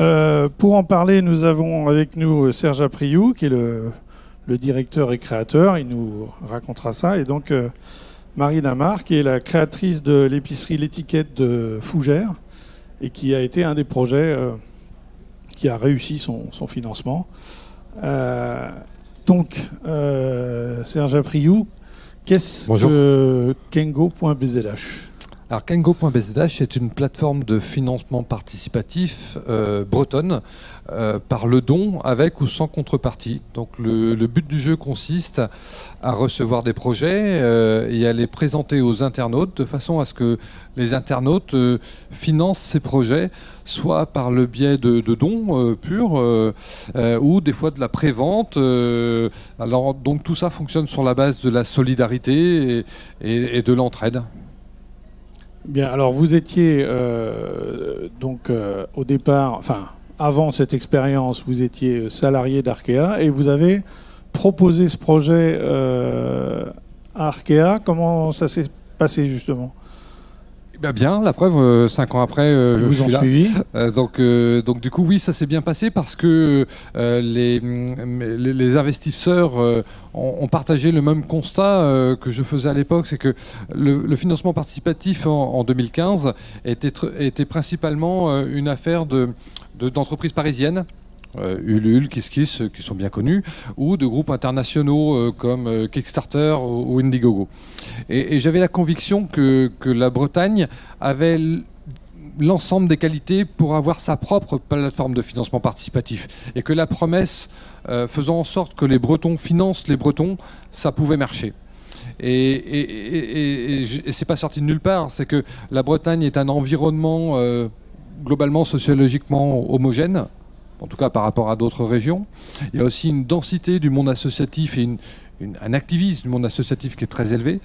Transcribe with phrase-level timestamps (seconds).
[0.00, 3.92] Euh, pour en parler, nous avons avec nous Serge Apriou, qui est le,
[4.46, 5.76] directeur et créateur.
[5.76, 7.18] Il nous racontera ça.
[7.18, 7.68] Et donc, euh,
[8.36, 12.34] Marie Lamar, qui est la créatrice de l'épicerie L'étiquette de Fougères
[13.00, 14.52] et qui a été un des projets euh,
[15.56, 17.26] qui a réussi son, financement.
[19.26, 19.60] donc,
[20.84, 21.66] Serge Apriou,
[22.24, 25.08] qu'est-ce que Kengo.bzh
[25.50, 30.42] alors Kengo.bzh est une plateforme de financement participatif euh, bretonne
[30.92, 33.40] euh, par le don avec ou sans contrepartie.
[33.54, 35.40] Donc le, but du jeu consiste
[36.02, 40.12] à recevoir des projets euh, et à les présenter aux internautes de façon à ce
[40.12, 40.38] que
[40.76, 41.56] les internautes
[42.10, 43.30] financent ces projets
[43.64, 46.52] soit par le biais de, dons purs
[47.22, 48.58] ou des fois de la prévente.
[49.58, 52.84] alors donc tout ça fonctionne sur la base de la solidarité
[53.22, 54.22] et de l'entraide.
[55.68, 59.88] Bien, alors vous étiez euh, donc euh, au départ, enfin
[60.18, 63.82] avant cette expérience, vous étiez salarié d'Arkea et vous avez
[64.32, 66.64] proposé ce projet euh,
[67.14, 67.80] à Arkea.
[67.84, 68.64] Comment ça s'est
[68.96, 69.74] passé justement?
[70.82, 73.20] Eh bien, la preuve, euh, cinq ans après, euh, je suis là.
[73.74, 74.20] Euh, donc,
[74.64, 79.54] donc du coup, oui, ça s'est bien passé parce que les, les, investisseurs
[80.14, 83.34] ont, partagé le même constat que je faisais à l'époque, c'est que
[83.74, 86.32] le, financement participatif en, 2015
[86.64, 89.30] était, était principalement une affaire de
[89.78, 90.84] d'entreprises parisiennes
[91.36, 93.44] euh, Ulule, KissKiss, euh, qui sont bien connus,
[93.76, 97.48] ou de groupes internationaux euh, comme Kickstarter ou Indiegogo.
[98.08, 100.68] Et, j'avais la conviction que, la Bretagne
[101.00, 101.38] avait
[102.40, 106.28] l'ensemble des qualités pour avoir sa propre plateforme de financement participatif.
[106.54, 107.48] Et que la promesse
[108.06, 110.36] faisant en sorte que les Bretons financent les Bretons,
[110.70, 111.52] ça pouvait marcher.
[112.20, 116.48] Et, et, et c'est pas sorti de nulle part, c'est que la Bretagne est un
[116.48, 117.38] environnement
[118.24, 120.26] globalement sociologiquement homogène,
[120.80, 122.26] en tout cas par rapport à d'autres régions.
[122.72, 124.88] Il y a aussi une densité du monde associatif et
[125.60, 127.60] un activisme du monde associatif qui est très élevé.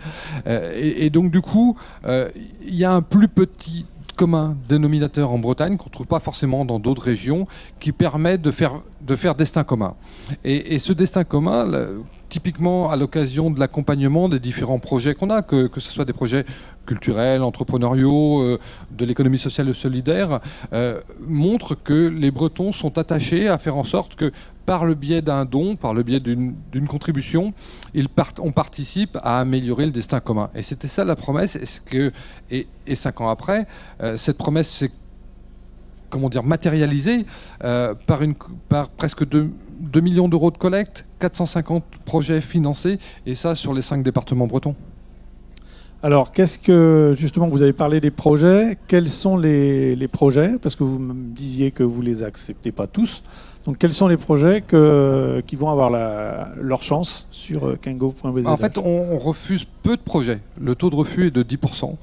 [0.47, 1.75] Euh, et, donc du coup,
[2.06, 2.29] euh,
[2.66, 3.85] il y a un plus petit
[4.16, 7.47] commun dénominateur en Bretagne qu'on ne trouve pas forcément dans d'autres régions
[7.79, 9.96] qui permet de faire, de faire destin commun.
[10.44, 11.69] Et, ce destin commun,
[12.30, 16.14] typiquement à l'occasion de l'accompagnement des différents projets qu'on a, que, que ce soit des
[16.14, 16.46] projets
[16.86, 18.59] culturels, entrepreneuriaux, euh,
[18.91, 20.40] de l'économie sociale et solidaire,
[20.74, 24.31] euh, montre que les Bretons sont attachés à faire en sorte que
[24.66, 27.53] par le biais d'un don, par le biais d'une contribution,
[27.94, 28.08] ils
[28.40, 30.50] on participe à améliorer le destin commun.
[30.56, 31.56] Et c'était ça la promesse.
[31.56, 32.14] Et, que,
[32.50, 33.68] et, cinq ans après,
[34.02, 34.91] euh, cette promesse s'est
[36.13, 37.25] comment dire, matérialisée
[37.59, 38.35] par, une,
[38.69, 43.81] par presque 2, 2 millions d'euros de collecte, 450 projets financés, et ça sur les
[43.81, 44.75] cinq départements bretons.
[46.03, 48.78] Alors, qu'est-ce que, justement, vous avez parlé des projets?
[48.88, 50.57] Quels sont les, projets?
[50.62, 53.23] Parce que vous me disiez que vous ne les acceptez pas tous.
[53.66, 58.78] Donc, quels sont les projets qui vont avoir leur chance sur euh, Kengo.bz En fait,
[58.78, 60.40] on, refuse peu de projets.
[60.59, 61.96] Le taux de refus est de 10%.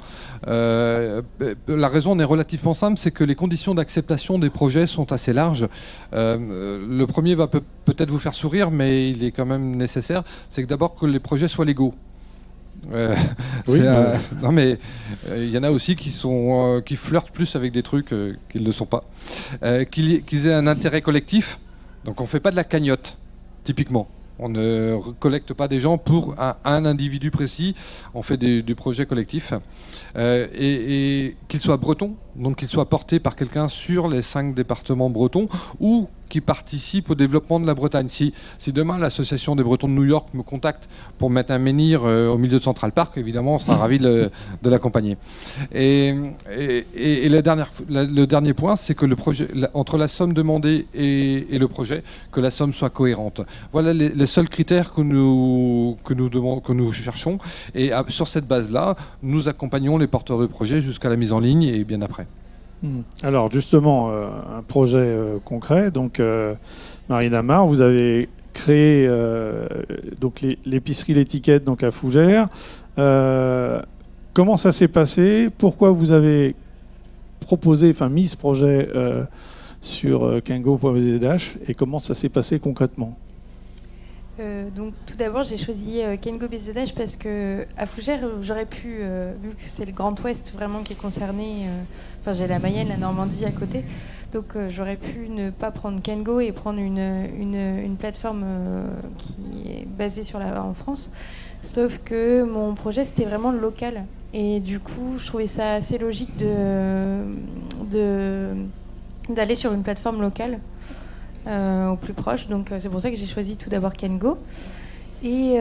[0.46, 1.22] Euh,
[1.68, 5.68] la raison est relativement simple, c'est que les conditions d'acceptation des projets sont assez larges.
[6.14, 10.22] Euh, le premier va peut-être vous faire sourire, mais il est quand même nécessaire.
[10.48, 11.94] C'est que d'abord que les projets soient légaux.
[12.92, 13.14] Euh,
[13.68, 13.80] oui,
[14.42, 14.78] non mais
[15.28, 18.14] euh, il y en a aussi qui sont euh, qui flirtent plus avec des trucs
[18.48, 19.04] qu'ils ne sont pas.
[19.90, 21.58] qu'ils aient un intérêt collectif.
[22.04, 23.18] Donc on fait pas de la cagnotte
[23.64, 24.08] typiquement.
[24.42, 27.74] On ne collecte pas des gens pour un, individu précis,
[28.14, 29.52] on fait des, du projet collectif.
[30.16, 35.10] et, et qu'il soit breton, donc qu'il soit porté par quelqu'un sur les cinq départements
[35.10, 35.46] bretons,
[35.78, 38.08] ou qui participent au développement de la Bretagne.
[38.08, 38.32] Si,
[38.68, 42.38] demain l'association des Bretons de New York me contacte pour mettre un menhir euh, au
[42.38, 44.30] milieu de Central Park, évidemment, on sera ravi de,
[44.64, 45.18] l'accompagner.
[45.74, 46.14] Et,
[47.28, 52.02] la le dernier point, c'est que le projet, entre la somme demandée et, le projet,
[52.32, 53.42] que la somme soit cohérente.
[53.72, 57.38] Voilà les, seuls critères que nous cherchons.
[57.74, 61.64] Et sur cette base-là, nous accompagnons les porteurs de projets jusqu'à la mise en ligne
[61.64, 62.26] et bien après.
[62.82, 63.00] Hmm.
[63.22, 64.26] Alors justement, euh,
[64.58, 65.90] un projet euh, concret.
[65.90, 66.54] Donc, euh,
[67.08, 69.08] Lamar, vous avez créé
[70.20, 72.48] donc l'épicerie l'étiquette donc à Fougères.
[74.34, 75.48] comment ça s'est passé?
[75.56, 76.56] Pourquoi vous avez
[77.38, 78.88] proposé, enfin mis ce projet
[79.80, 83.16] sur Kengo.bzh et comment ça s'est passé concrètement?
[84.40, 88.98] Euh, donc tout d'abord, j'ai choisi euh, Kengo BZH parce que à Fougères, j'aurais pu,
[89.00, 91.66] euh, vu que c'est le Grand Ouest vraiment qui est concerné,
[92.20, 93.84] enfin j'ai la Mayenne, la Normandie à côté,
[94.32, 96.98] donc j'aurais pu ne pas prendre Kengo et prendre une,
[97.38, 98.44] une, plateforme
[99.18, 101.10] qui est basée sur la, en France.
[101.62, 106.36] Sauf que mon projet c'était vraiment local et du coup, je trouvais ça assez logique
[106.38, 107.24] de
[109.28, 110.58] d'aller sur une plateforme locale
[111.46, 112.48] au plus proche.
[112.48, 114.38] Donc c'est pour ça que j'ai choisi tout d'abord Kengo.
[115.22, 115.58] Et,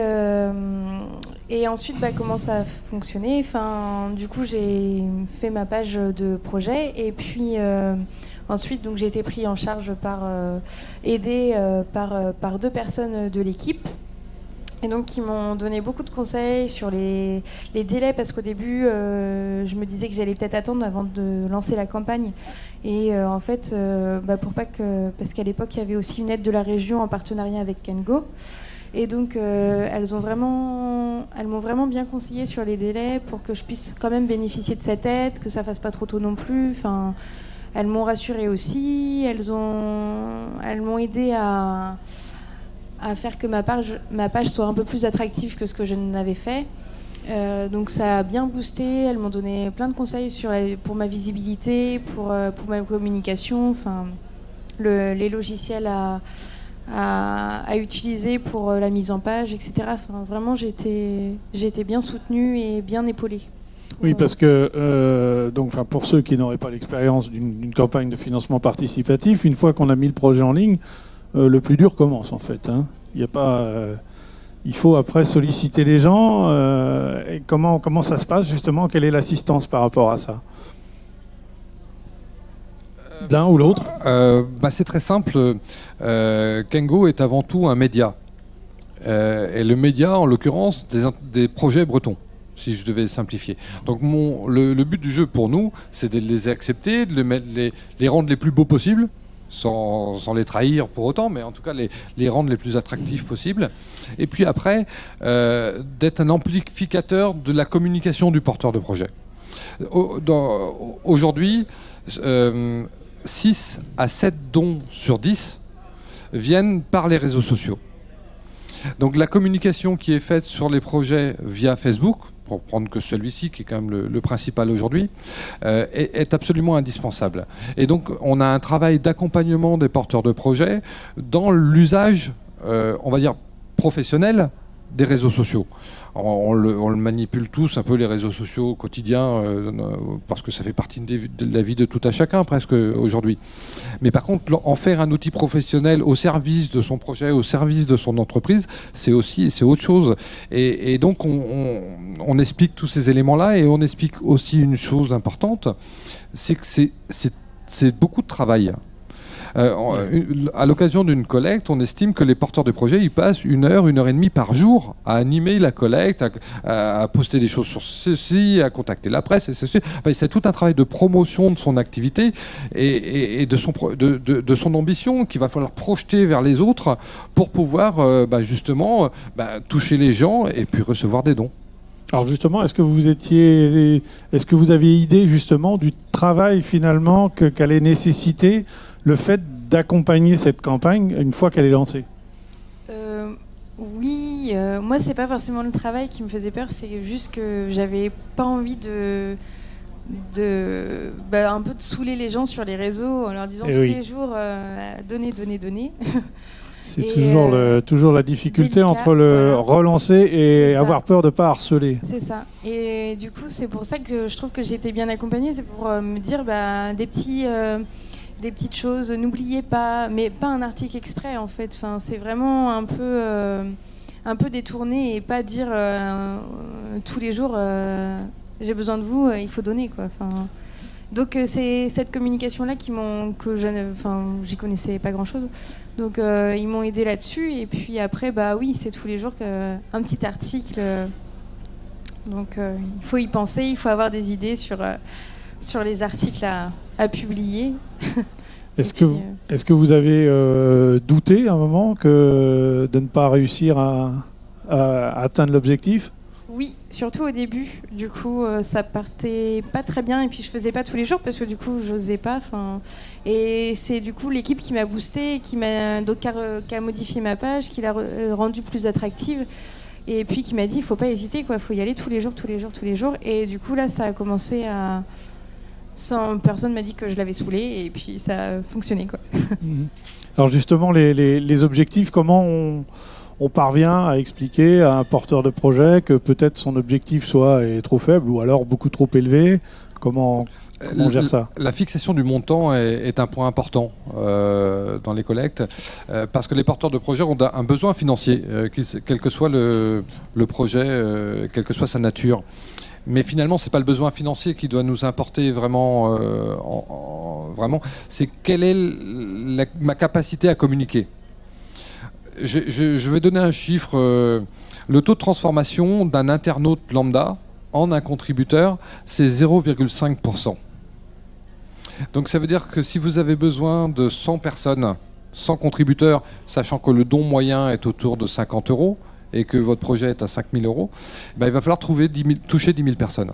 [1.50, 3.40] et ensuite, bah, comment ça a fonctionné?
[3.40, 7.56] Enfin, Du coup, j'ai fait ma page de projet et puis
[8.48, 10.20] ensuite, j'ai été pris en charge par
[11.04, 11.54] aidé
[11.92, 13.86] par, par deux personnes de l'équipe
[14.82, 17.42] et donc, qui m'ont donné beaucoup de conseils sur les,
[17.74, 21.76] délais, parce qu'au début, euh, je me disais que j'allais peut-être attendre avant de lancer
[21.76, 22.32] la campagne.
[22.82, 25.10] Et euh, en fait, euh, bah, pour pas que.
[25.18, 27.82] Parce qu'à l'époque, il y avait aussi une aide de la région en partenariat avec
[27.82, 28.24] Kengo.
[28.94, 33.94] Et donc, elles elles m'ont vraiment bien conseillé sur les délais pour que je puisse
[34.00, 36.70] quand même bénéficier de cette aide, que ça fasse pas trop tôt non plus.
[36.70, 37.14] Enfin,
[37.74, 39.24] elles m'ont rassuré aussi.
[39.28, 41.98] Elles ont, elles m'ont aidé à
[43.02, 45.84] à faire que ma page, ma page soit un peu plus attractive que ce que
[45.84, 46.66] je n'avais fait.
[47.28, 50.50] Euh, donc ça a bien boosté, elles m'ont donné plein de conseils sur
[50.82, 54.06] pour ma visibilité, pour, euh, pour ma communication, enfin,
[54.78, 56.20] les logiciels à,
[56.92, 59.72] à, utiliser pour euh, la mise en page, etc.
[59.88, 63.42] Enfin, vraiment, j'ai été bien soutenue et bien épaulée.
[64.02, 69.44] Oui, parce que donc, pour ceux qui n'auraient pas l'expérience d'une campagne de financement participatif,
[69.44, 70.78] une fois qu'on a mis le projet en ligne,
[71.34, 72.68] le plus dur commence en fait.
[72.68, 72.86] Hein.
[73.14, 73.94] Il a pas, euh,
[74.64, 76.48] il faut après solliciter les gens.
[76.48, 78.88] Euh, et comment, comment ça se passe justement?
[78.88, 80.40] Quelle est l'assistance par rapport à ça?
[83.30, 83.84] L'un ou l'autre?
[84.04, 85.56] Bah, C'est très simple.
[86.00, 88.14] Kengo est avant tout un média.
[89.04, 90.86] et le média, en l'occurrence,
[91.32, 92.16] des, projets bretons
[92.56, 93.56] si je devais simplifier.
[93.86, 98.08] Donc mon, le, but du jeu pour nous, c'est de les accepter, de les, les
[98.08, 99.08] rendre les plus beaux possibles,
[99.50, 103.70] sans, les trahir pour autant, mais en tout cas les, rendre les plus attractifs possibles.
[104.18, 104.86] Et puis après,
[105.22, 109.10] euh, d'être un amplificateur de la communication du porteur de projet.
[111.04, 111.66] Aujourd'hui,
[112.06, 112.84] 6 euh,
[113.98, 115.58] à 7 dons sur 10
[116.32, 117.78] viennent par les réseaux sociaux.
[118.98, 122.18] Donc la communication qui est faite sur les projets via Facebook,
[122.50, 125.08] pour prendre que celui-ci, qui est quand même le, principal aujourd'hui,
[125.64, 127.46] euh, est, absolument indispensable.
[127.76, 130.82] Et donc, on a un travail d'accompagnement des porteurs de projets
[131.16, 132.32] dans l'usage,
[132.64, 133.36] euh, on va dire,
[133.76, 134.50] professionnel
[134.96, 135.66] des réseaux sociaux
[136.14, 139.72] on, le, manipule tous un peu les réseaux sociaux au quotidien euh,
[140.28, 143.38] parce que ça fait partie de, la vie de tout à chacun presque aujourd'hui.
[144.00, 147.86] Mais par contre, en faire un outil professionnel au service de son projet, au service
[147.86, 150.16] de son entreprise, c'est aussi c'est autre chose.
[150.50, 155.68] Et, donc on, explique tous ces éléments-là et on explique aussi une chose importante,
[156.32, 158.72] c'est que c'est beaucoup de travail.
[159.56, 159.94] Euh,
[160.54, 163.88] à l'occasion d'une collecte, on estime que les porteurs de projets ils passent une heure,
[163.88, 166.24] une heure et demie par jour à animer la collecte,
[166.64, 169.80] à, poster des choses sur ceci, à contacter la presse, et ceci.
[170.12, 172.32] c'est tout un travail de promotion de son activité
[172.74, 176.98] et, de, son, de, son ambition qu'il va falloir projeter vers les autres
[177.34, 181.50] pour pouvoir euh, bah, justement bah, toucher les gens et puis recevoir des dons.
[182.12, 187.28] Alors justement, est-ce que vous étiez, est-ce que vous aviez idée justement du travail finalement
[187.28, 188.64] qu'allait nécessiter
[189.04, 192.04] le fait d'accompagner cette campagne une fois qu'elle est lancée
[192.90, 193.32] euh,
[193.78, 197.68] Oui, euh, moi c'est pas forcément le travail qui me faisait peur, c'est juste que
[197.70, 199.36] j'avais pas envie de
[200.34, 203.72] de bah, un peu de saouler les gens sur les réseaux en leur disant eh
[203.72, 205.92] tous les jours euh, donnez, donnez, donnez.
[206.82, 207.54] C'est toujours,
[207.84, 211.98] toujours la difficulté entre le relancer et avoir peur de ne pas harceler.
[212.04, 212.46] C'est ça.
[212.66, 215.54] Et du coup, c'est pour ça que je trouve que j'ai été bien accompagnée.
[215.54, 217.44] C'est pour me dire bah, des petits
[218.40, 219.10] des petites choses.
[219.10, 221.70] N'oubliez pas, mais pas un article exprès en fait.
[221.74, 223.64] Enfin, c'est vraiment un peu, euh,
[224.24, 226.38] un peu détourné et pas dire euh,
[227.04, 228.18] tous les jours euh,
[228.60, 230.04] j'ai besoin de vous, il faut donner quoi.
[230.04, 230.48] Enfin,
[231.12, 235.48] donc c'est cette communication là qui m'ont que enfin, j'y connaissais pas grand chose.
[235.98, 240.02] Donc ils m'ont aidé là-dessus et puis après bah oui c'est tous les jours qu'un
[240.02, 240.80] petit article.
[242.26, 244.78] donc il faut y penser, il faut avoir des idées sur
[245.60, 246.70] sur les articles à,
[247.00, 247.72] à publier.
[248.78, 249.16] Est-ce que, euh,
[249.48, 254.26] est que vous avez euh, douté à un moment que de ne pas réussir à,
[254.68, 256.12] atteindre l'objectif?
[256.48, 257.82] Oui, surtout au début.
[257.90, 261.04] Du coup, euh, ça partait pas très bien et puis je faisais pas tous les
[261.04, 262.40] jours parce que du coup, j'osais pas.
[263.26, 267.36] Et c'est du coup l'équipe qui m'a boosté, qui m'a donc qui a, modifié ma
[267.36, 267.94] page, qui l'a
[268.32, 269.46] rendue plus attractive
[270.06, 272.20] et puis qui m'a dit il faut pas hésiter quoi, faut y aller tous les
[272.20, 273.14] jours, tous les jours, tous les jours.
[273.22, 275.02] Et du coup là, ça a commencé à
[276.00, 279.06] sans, personne m'a dit que je l'avais saoulé et puis ça a fonctionné.
[279.06, 279.18] Quoi.
[279.62, 279.88] Mhm.
[280.38, 286.14] Alors justement, les, objectifs, comment on, parvient à expliquer à un porteur de projet que
[286.14, 289.60] peut-être son objectif soit est trop faible ou alors beaucoup trop élevé?
[289.98, 290.46] Comment
[290.88, 291.50] Comment on gère ça?
[291.58, 295.62] La fixation du montant est, un point important dans les collectes,
[296.32, 298.42] parce que les porteurs de projets ont un besoin financier,
[299.04, 300.04] quel que soit le,
[300.34, 302.42] le projet, quelle que soit sa nature.
[303.06, 306.18] Mais finalement, ce n'est pas le besoin financier qui doit nous importer vraiment.
[307.56, 311.06] vraiment c'est quelle est ma capacité à communiquer.
[312.42, 313.98] Je, vais donner un chiffre.
[313.98, 314.40] Euh,
[314.88, 317.36] le taux de transformation d'un internaute lambda
[317.72, 320.56] en un contributeur, c'est 0,5%.
[322.12, 324.96] Donc ça veut dire que si vous avez besoin de 100 personnes,
[325.32, 328.98] 100 contributeurs, sachant que le don moyen est autour de 50 euros
[329.32, 330.90] et que votre projet est à 5000 euros,
[331.36, 332.08] ben il va falloir trouver
[332.48, 333.32] toucher 10 000 personnes.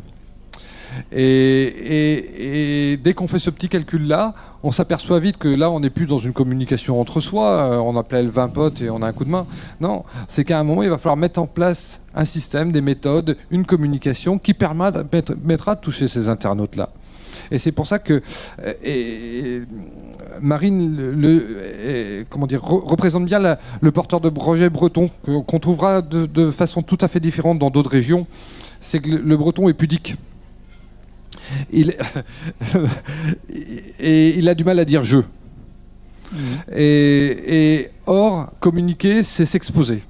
[1.12, 6.06] Et, dès qu'on fait ce petit calcul-là, on s'aperçoit vite que là, on n'est plus
[6.06, 9.24] dans une communication entre soi, euh, on appelle 20 potes et on a un coup
[9.24, 9.46] de main.
[9.80, 13.36] Non, c'est qu'à un moment, il va falloir mettre en place un système, des méthodes,
[13.50, 16.90] une communication qui permettra de toucher ces internautes-là.
[17.50, 18.22] Et c'est pour ça que
[18.86, 19.64] euh,
[20.40, 23.40] Marine le, comment dire, représente bien
[23.80, 27.90] le porteur de projet breton qu'on trouvera de, façon tout à fait différente dans d'autres
[27.90, 28.26] régions.
[28.80, 30.16] C'est que le breton est pudique.
[31.72, 31.96] Il,
[34.00, 35.18] et il a du mal à dire je.
[36.32, 36.36] Mmh.
[36.76, 40.02] Et, or, communiquer, c'est s'exposer.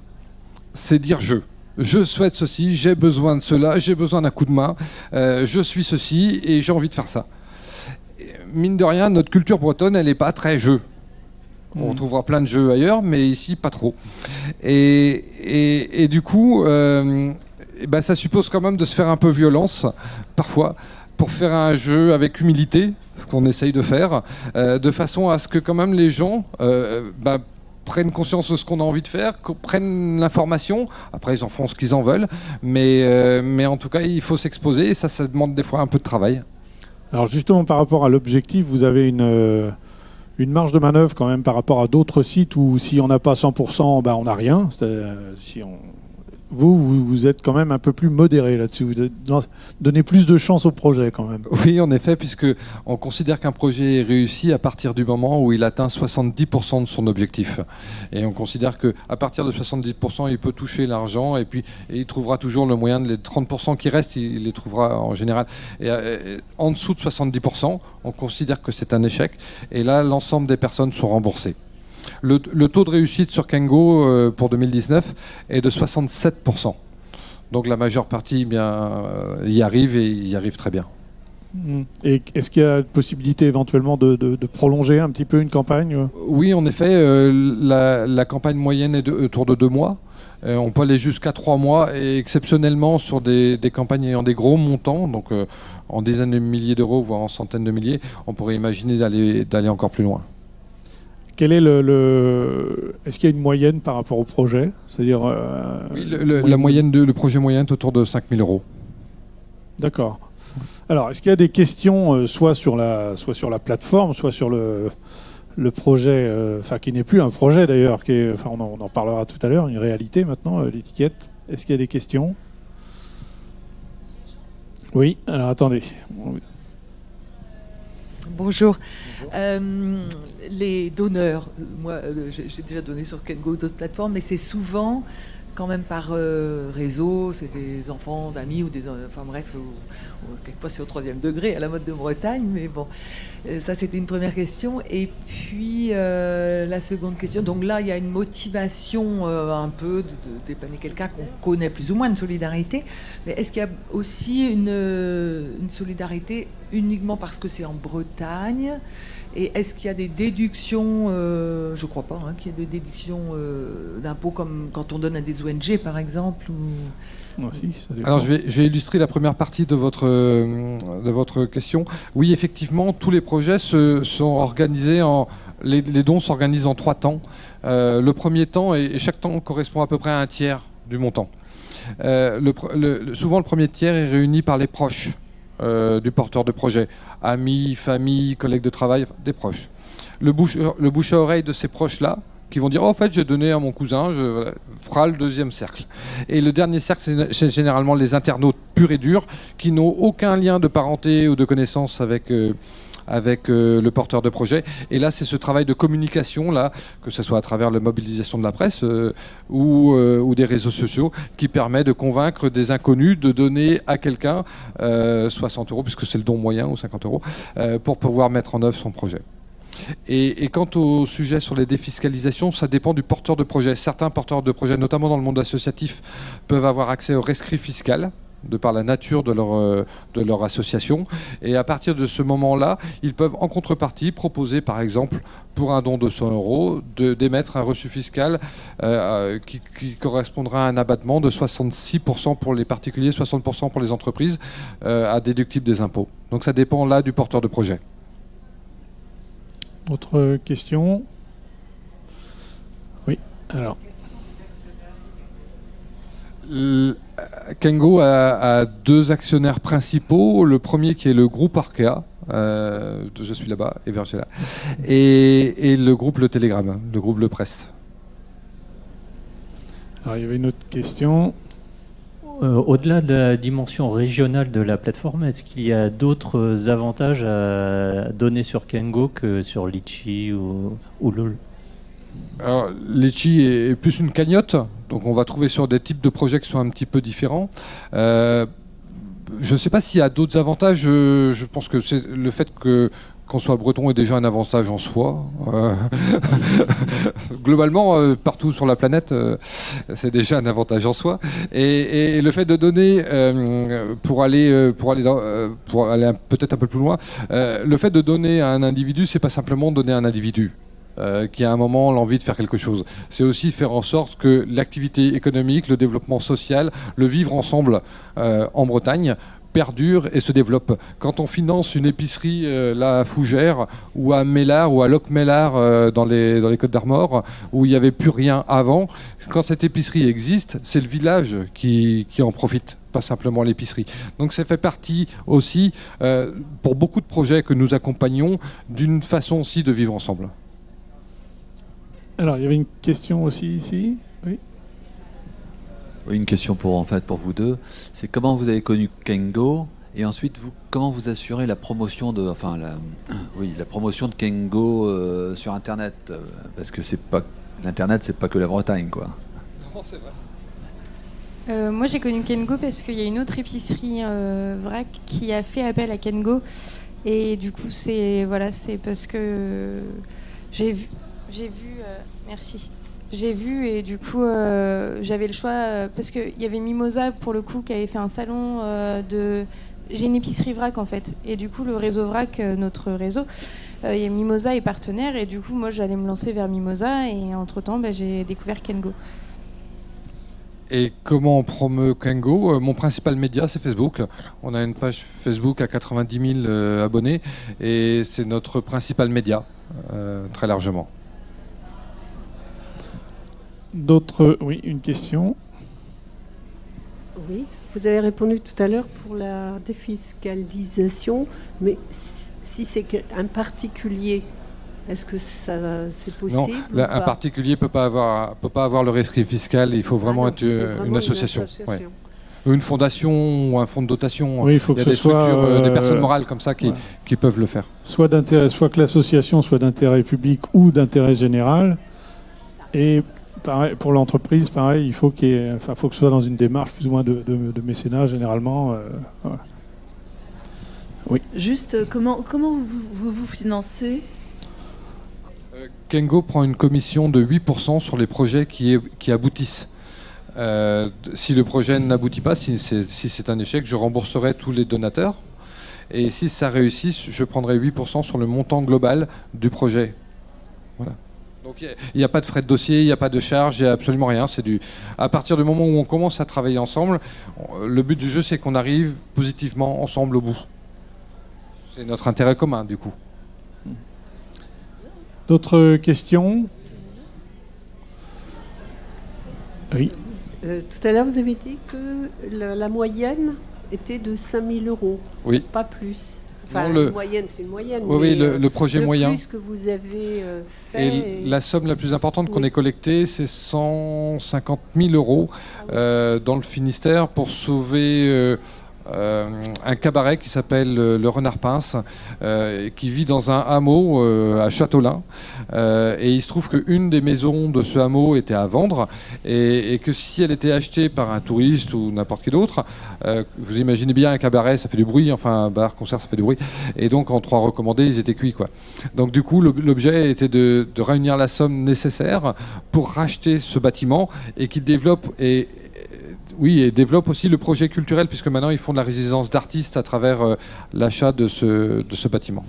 [0.73, 1.37] C'est dire je.
[1.77, 4.75] Je souhaite ceci, j'ai besoin de cela, j'ai besoin d'un coup de main,
[5.13, 7.27] euh, je suis ceci et j'ai envie de faire ça.
[8.53, 10.81] Mine de rien, notre culture bretonne, elle n'est pas très jeu.
[11.75, 11.95] On mmh.
[11.95, 13.93] trouvera plein de jeux ailleurs, mais ici, pas trop.
[14.63, 17.33] Et, et, du coup, euh,
[17.87, 19.85] ben, ça suppose quand même de se faire un peu violence,
[20.35, 20.75] parfois,
[21.17, 24.21] pour faire un jeu avec humilité, ce qu'on essaye de faire,
[24.55, 27.39] euh, de façon à ce que quand même les gens euh, bah,
[27.87, 30.87] prennent conscience de ce qu'on a envie de faire, prennent l'information.
[31.13, 32.27] Après, ils en font ce qu'ils en veulent,
[32.61, 35.79] mais, euh, mais en tout cas, il faut s'exposer et ça, ça demande des fois
[35.79, 36.43] un peu de travail.
[37.11, 39.71] Alors justement, par rapport à l'objectif, vous avez une,
[40.37, 43.19] une marge de manœuvre quand même par rapport à d'autres sites où si on n'a
[43.19, 44.69] pas 100%, bah, on n'a rien.
[45.37, 45.79] Si on,
[46.49, 48.83] vous, vous, êtes quand même un peu plus modéré là-dessus.
[48.83, 49.41] Vous
[49.81, 51.43] donnez plus de chance au projet quand même.
[51.65, 52.45] Oui, en effet, puisque
[52.85, 56.87] on considère qu'un projet est réussi à partir du moment où il atteint 70% de
[56.87, 57.59] son objectif.
[58.11, 62.37] Et on considère qu'à partir de 70%, il peut toucher l'argent et puis il trouvera
[62.37, 65.47] toujours le moyen de les 30% qui restent, il les trouvera en général.
[65.79, 69.31] Et, euh, en dessous de 70%, on considère que c'est un échec.
[69.71, 71.55] Et là, l'ensemble des personnes sont remboursées.
[72.21, 75.13] Le, taux de réussite sur Kengo euh, pour 2019
[75.49, 76.73] est de 67%.
[77.51, 80.85] Donc la majeure partie eh bien, euh, y arrive et y arrive très bien.
[81.55, 81.83] Hmm.
[82.03, 86.05] Et est-ce qu'il y a possibilité éventuellement de, prolonger un petit peu une campagne euh?
[86.27, 86.91] Oui, en effet,
[87.31, 89.97] la, campagne moyenne est de, autour de deux mois.
[90.43, 95.07] on peut aller jusqu'à trois mois et exceptionnellement sur des, campagnes ayant des gros montants,
[95.07, 95.27] donc
[95.87, 99.89] en dizaines de milliers d'euros, voire en centaines de milliers, on pourrait imaginer d'aller encore
[99.89, 100.21] plus loin.
[101.37, 104.71] Quel est le, Est-ce qu'il y a une moyenne par rapport au projet?
[104.87, 105.23] C'est-à-dire.
[105.23, 106.05] Euh, oui,
[106.49, 108.63] la moyenne de le projet moyen est autour de 5000 euros.
[109.77, 110.19] D'accord.
[110.89, 114.15] Alors, est-ce qu'il y a des questions, euh, soit sur la, soit sur la plateforme,
[114.15, 114.89] soit sur le,
[115.55, 118.89] le projet, euh, enfin qui n'est plus un projet d'ailleurs, qui on en, on en,
[118.89, 121.29] parlera tout à l'heure, une réalité maintenant, l'étiquette.
[121.49, 122.33] Est-ce qu'il y a des questions?
[124.95, 125.17] Oui.
[125.27, 125.83] Alors attendez.
[128.37, 128.77] Bonjour.
[129.33, 130.07] Euh,
[130.51, 131.49] les donneurs,
[131.81, 135.03] moi euh, j'ai déjà donné sur Kengo d'autres plateformes, mais c'est souvent
[135.57, 138.83] quand même par euh, réseau, c'est des enfants d'amis ou des.
[139.07, 139.53] Enfin bref,
[140.45, 142.85] quelquefois c'est au troisième degré, à la mode de Bretagne, mais bon,
[143.59, 144.81] ça c'était une première question.
[144.87, 150.45] Et puis la seconde question, donc là il y a une motivation un peu de,
[150.45, 152.85] dépanner quelqu'un qu'on connaît plus ou moins, une solidarité,
[153.25, 158.79] mais est-ce qu'il y a aussi une solidarité uniquement parce que c'est en Bretagne?
[159.37, 162.55] Et est-ce qu'il y a des déductions euh, Je ne crois pas hein, qu'il y
[162.55, 166.47] ait des déductions euh, d'impôts comme quand on donne à des ONG, par exemple
[168.03, 171.85] Alors, je vais, illustrer la première partie de votre, euh, de votre question.
[172.15, 175.27] Oui, effectivement, tous les projets se, sont organisés en.
[175.61, 177.21] Les, dons s'organisent en trois temps.
[177.63, 181.29] le premier temps, et, chaque temps correspond à peu près à un tiers du montant.
[181.99, 185.15] souvent, le premier tiers est réuni par les proches.
[185.59, 186.87] Euh, du porteur de projet.
[187.23, 189.69] Amis, famille, collègues de travail, des proches.
[190.21, 190.55] Le bouche,
[191.13, 192.19] à oreille de ces proches-là,
[192.51, 195.51] qui vont dire oh, en fait j'ai donné à mon cousin, je, fera le deuxième
[195.51, 195.85] cercle.
[196.29, 199.25] Et le dernier cercle, c'est généralement les internautes purs et durs
[199.57, 202.53] qui n'ont aucun lien de parenté ou de connaissance avec, euh,
[203.07, 204.63] avec le porteur de projet.
[204.91, 206.71] Et là, c'est ce travail de communication, là,
[207.01, 208.83] que ce soit à travers la mobilisation de la presse
[209.49, 214.43] ou, ou, des réseaux sociaux, qui permet de convaincre des inconnus de donner à quelqu'un
[214.79, 217.21] 60 euros, puisque c'est le don moyen, ou 50 euros,
[217.83, 219.21] pour pouvoir mettre en œuvre son projet.
[220.07, 223.75] Et, quant au sujet sur les défiscalisations, ça dépend du porteur de projet.
[223.75, 226.01] Certains porteurs de projet, notamment dans le monde associatif,
[226.47, 228.11] peuvent avoir accès au rescrit fiscal
[228.43, 231.05] de par la nature de leur, euh, de leur association.
[231.41, 235.21] Et à partir de ce moment-là, ils peuvent en contrepartie proposer, par exemple,
[235.55, 238.39] pour un don de 100 euros, d'émettre un reçu fiscal
[238.83, 239.59] euh, qui,
[239.95, 244.37] correspondra à un abattement de 66% pour les particuliers, 60% pour les entreprises,
[244.85, 246.07] euh, à déductible des impôts.
[246.31, 247.79] Donc ça dépend là du porteur de projet.
[249.89, 251.03] Autre question?
[253.07, 253.17] Oui,
[253.49, 253.77] alors.
[257.59, 260.45] Kengo a, deux actionnaires principaux.
[260.45, 264.03] Le premier qui est le groupe Arkea, euh, je suis là-bas, et là,
[264.85, 267.67] et, et, le groupe Le Télégramme, le groupe Le Presse.
[270.03, 271.33] Alors il y avait une autre question.
[272.43, 277.23] Euh, au-delà de la dimension régionale de la plateforme, est-ce qu'il y a d'autres avantages
[277.23, 281.35] à donner sur Kengo que sur Litchi ou, ou LOL?
[282.39, 284.55] Alors, Litchi est plus une cagnotte,
[284.89, 287.49] donc on va trouver sur des types de projets qui sont un petit peu différents.
[287.93, 288.45] Euh,
[289.41, 290.81] je ne sais pas s'il y a d'autres avantages.
[290.81, 292.89] Je, pense que c'est le fait que
[293.27, 295.25] qu'on soit breton est déjà un avantage en soi.
[295.53, 295.73] Euh,
[297.43, 299.13] globalement, euh, partout sur la planète,
[299.93, 301.19] c'est déjà un avantage en soi.
[301.51, 303.03] Et, le fait de donner,
[304.03, 304.71] pour aller
[306.29, 306.97] peut-être un peu plus loin,
[307.29, 310.53] le fait de donner à un individu, c'est pas simplement donner à un individu.
[311.31, 312.83] Qui a un moment l'envie de faire quelque chose.
[313.09, 317.81] C'est aussi faire en sorte que l'activité économique, le développement social, le vivre ensemble
[318.15, 319.15] en Bretagne
[319.57, 320.79] perdure et se développe.
[320.99, 325.55] Quand on finance une épicerie euh, là à Fougères ou à Mélard ou à Locmélard
[325.55, 328.85] euh, dans, les, Côtes d'Armor où il n'y avait plus rien avant,
[329.29, 333.87] quand cette épicerie existe, c'est le village qui, en profite pas simplement l'épicerie.
[334.19, 335.73] Donc ça fait partie aussi,
[336.03, 338.37] euh, pour beaucoup de projets que nous accompagnons,
[338.69, 340.29] d'une façon aussi de vivre ensemble.
[342.19, 343.97] Alors, il y avait une question aussi ici.
[344.25, 344.39] Oui.
[346.09, 347.57] Une question pour en fait pour vous deux,
[347.93, 352.27] c'est comment vous avez connu Kengo et ensuite vous comment vous assurez la promotion de
[352.27, 352.77] enfin la
[353.35, 355.93] oui la promotion de Kengo euh, sur internet?
[356.09, 356.19] Euh,
[356.55, 357.21] parce que c'est pas
[357.63, 359.09] l'internet c'est pas que la Bretagne quoi.
[359.75, 360.11] Non c'est vrai.
[361.49, 364.01] Euh, moi j'ai connu Kengo parce qu'il y a une autre épicerie
[364.61, 366.41] vrac qui a fait appel à Kengo
[367.05, 369.81] et du coup c'est voilà c'est parce que
[370.53, 370.87] j'ai vu
[371.31, 371.81] j'ai vu
[372.27, 372.69] merci
[373.11, 377.13] j'ai vu et du coup euh, j'avais le choix euh, parce qu'il y avait Mimosa
[377.13, 379.45] pour le coup qui avait fait un salon euh, de
[379.89, 383.25] j'ai une épicerie vrac en fait et du coup le réseau vrac notre réseau
[383.85, 387.07] il y a Mimosa est partenaire et du coup moi j'allais me lancer vers Mimosa
[387.07, 388.91] et entre temps bah, j'ai découvert Kengo.
[390.69, 392.59] Et comment on promeut Kengo?
[392.59, 394.01] Mon principal média, c'est Facebook.
[394.43, 397.21] On a une page Facebook à 90 000 abonnés
[397.61, 399.45] et c'est notre principal média,
[400.33, 400.89] très largement.
[403.73, 405.35] D'autres Oui, une question
[407.29, 411.27] Oui, vous avez répondu tout à l'heure pour la défiscalisation,
[411.61, 414.23] mais si c'est un particulier,
[414.89, 415.53] est-ce que ça
[415.99, 419.73] c'est possible Non, un particulier peut pas avoir peut pas avoir le rescrit fiscal.
[419.73, 421.43] Il faut vraiment ah être euh, une, association.
[422.45, 424.43] Une fondation ou un fonds de dotation.
[424.43, 426.39] Oui, il faut que y a ce des soit structures, euh, des personnes morales comme
[426.39, 426.71] ça qui,
[427.05, 427.65] qui peuvent le faire.
[427.83, 431.77] Soit d'intérêt, soit que l'association soit d'intérêt public ou d'intérêt général.
[432.73, 433.03] Et
[433.79, 436.87] pour l'entreprise, pareil, il faut, qu'il enfin, faut que ce soit dans une démarche plus
[436.87, 438.73] ou moins de, mécénat, généralement.
[438.73, 439.29] Euh,
[441.09, 441.21] oui.
[441.35, 444.03] Juste, euh, comment, comment vous vous, financez?
[445.55, 449.69] Euh, Kengo prend une commission de 8% sur les projets qui, qui aboutissent.
[451.13, 455.15] si le projet n'aboutit pas, si c'est si un échec, je rembourserai tous les donateurs.
[455.89, 459.95] Et si ça réussit, je prendrai 8% sur le montant global du projet.
[460.77, 460.93] Voilà.
[461.47, 463.59] Donc il n'y a, pas de frais de dossier, il n'y a pas de charge,
[463.59, 464.27] il n'y a absolument rien.
[464.27, 464.59] C'est du.
[464.97, 466.99] À partir du moment où on commence à travailler ensemble,
[467.65, 470.37] le but du jeu c'est qu'on arrive positivement ensemble au bout.
[471.73, 472.91] C'est notre intérêt commun du coup.
[475.29, 476.49] D'autres questions?
[479.73, 479.89] Oui.
[480.43, 483.35] Euh, tout à l'heure, vous avez dit que la, moyenne
[483.71, 484.99] était de 5000 euros.
[485.23, 485.39] Oui.
[485.39, 486.19] Pas plus.
[486.49, 486.91] Enfin, le...
[486.91, 487.83] moyenne, c'est une moyenne.
[487.85, 489.09] Oui, le, le, projet le moyen.
[489.09, 490.87] Plus que vous avez euh, fait.
[490.87, 496.19] Et, la somme la plus importante qu'on ait collectée, c'est 150 000 euros ah euh,
[496.19, 498.37] dans le Finistère pour sauver
[498.93, 501.75] un cabaret qui s'appelle Le Renard Pince,
[502.75, 504.01] qui vit dans un hameau
[504.39, 505.01] à Châteaulin.
[505.53, 508.87] et il se trouve qu'une des maisons de ce hameau était à vendre
[509.25, 512.65] et, que si elle était achetée par un touriste ou n'importe qui d'autre,
[513.37, 516.15] vous imaginez bien un cabaret, ça fait du bruit, enfin un bar, concert, ça fait
[516.15, 516.37] du bruit.
[516.75, 518.33] Et donc en trois recommandés, ils étaient cuits.
[518.33, 518.49] Quoi.
[518.95, 522.33] Donc du coup, l'objet était de, de réunir la somme nécessaire
[522.71, 525.47] pour racheter ce bâtiment et qui développe et
[526.39, 529.77] oui, et développe aussi le projet culturel, puisque maintenant ils font de la résidence d'artistes
[529.77, 530.35] à travers euh,
[530.73, 532.45] l'achat de ce, de ce bâtiment.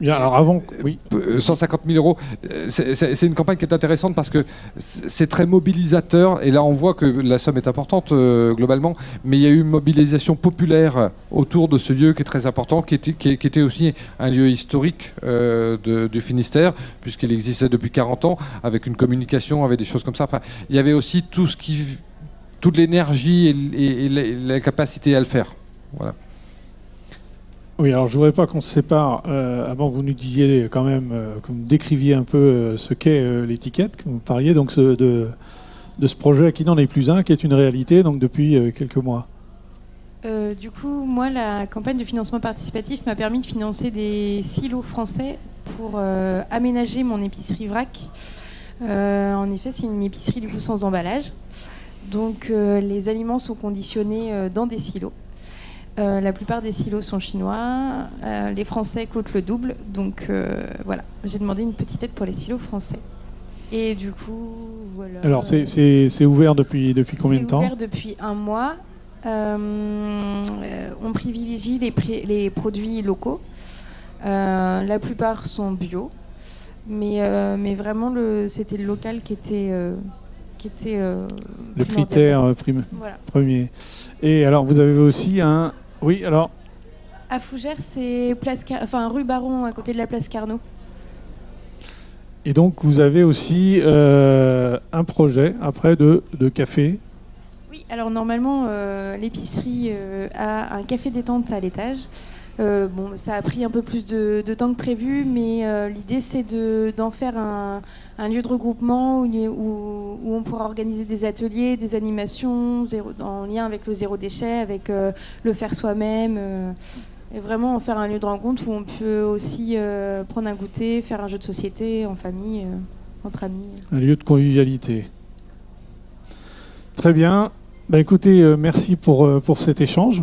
[0.00, 0.98] Bien, alors avant, oui.
[1.38, 2.16] 150 000 euros,
[2.50, 4.44] euh, c'est une campagne qui est intéressante parce que
[4.76, 6.42] c'est très mobilisateur.
[6.44, 9.50] Et là, on voit que la somme est importante euh, globalement, mais il y a
[9.50, 13.30] eu une mobilisation populaire autour de ce lieu qui est très important, qui était, qui,
[13.30, 15.76] était aussi un lieu historique euh,
[16.08, 20.24] du Finistère, puisqu'il existait depuis 40 ans, avec une communication, avec des choses comme ça.
[20.24, 21.98] Enfin, il y avait aussi tout ce qui,
[22.60, 25.54] toute l'énergie et, et la capacité à le faire.
[25.96, 26.14] Voilà.
[27.80, 30.82] Oui, alors je voudrais pas qu'on se sépare euh, avant que vous nous disiez quand
[30.82, 34.74] même, euh, que vous décriviez un peu euh, ce qu'est l'étiquette, que vous parliez donc
[34.74, 35.28] de,
[35.96, 38.96] de ce projet qui n'en est plus un, qui est une réalité donc depuis quelques
[38.96, 39.28] mois.
[40.60, 45.38] du coup, moi, la campagne de financement participatif m'a permis de financer des silos français
[45.76, 46.00] pour
[46.50, 48.10] aménager mon épicerie vrac.
[48.82, 51.32] en effet, c'est une épicerie du coup sans emballage.
[52.10, 55.12] Donc, les aliments sont conditionnés dans des silos.
[55.98, 58.06] Euh, la plupart des silos sont chinois.
[58.22, 59.74] Euh, les Français coûtent le double.
[59.92, 62.98] Donc euh, voilà, j'ai demandé une petite aide pour les silos français.
[63.72, 64.54] Et du coup,
[64.94, 65.20] voilà.
[65.24, 68.76] Alors c'est ouvert depuis, depuis combien de temps C'est ouvert depuis un mois.
[69.24, 71.92] on privilégie les,
[72.24, 73.40] les produits locaux.
[74.24, 76.10] la plupart sont bio.
[76.86, 77.20] Mais,
[77.58, 78.14] mais vraiment,
[78.48, 79.70] c'était le local qui était
[80.56, 80.98] qui était
[81.76, 82.54] le critère
[83.26, 83.70] premier.
[84.22, 86.50] Et alors, vous avez aussi un, oui, alors
[87.30, 90.60] À Fougères, c'est place enfin, rue Baron, à côté de la place Carnot.
[92.44, 96.98] Et donc, vous avez aussi euh, un projet après de, de café?
[97.70, 101.98] Oui, alors normalement, euh, l'épicerie euh, a un café détente à l'étage.
[102.58, 106.44] Bon, ça a pris un peu plus de, temps que prévu, mais l'idée c'est
[106.96, 107.82] d'en faire un,
[108.18, 112.86] un lieu de regroupement où, on pourra organiser des ateliers, des animations
[113.20, 115.12] en lien avec le zéro déchet, avec euh,
[115.44, 116.34] le faire soi-même.
[116.36, 116.72] Euh,
[117.34, 120.54] et vraiment en faire un lieu de rencontre où on peut aussi euh, prendre un
[120.54, 122.66] goûter, faire un jeu de société en famille,
[123.22, 123.68] entre amis.
[123.92, 125.06] Un lieu de convivialité.
[126.96, 127.52] Très bien.
[127.90, 130.22] Bah, écoutez, merci pour, pour cet échange.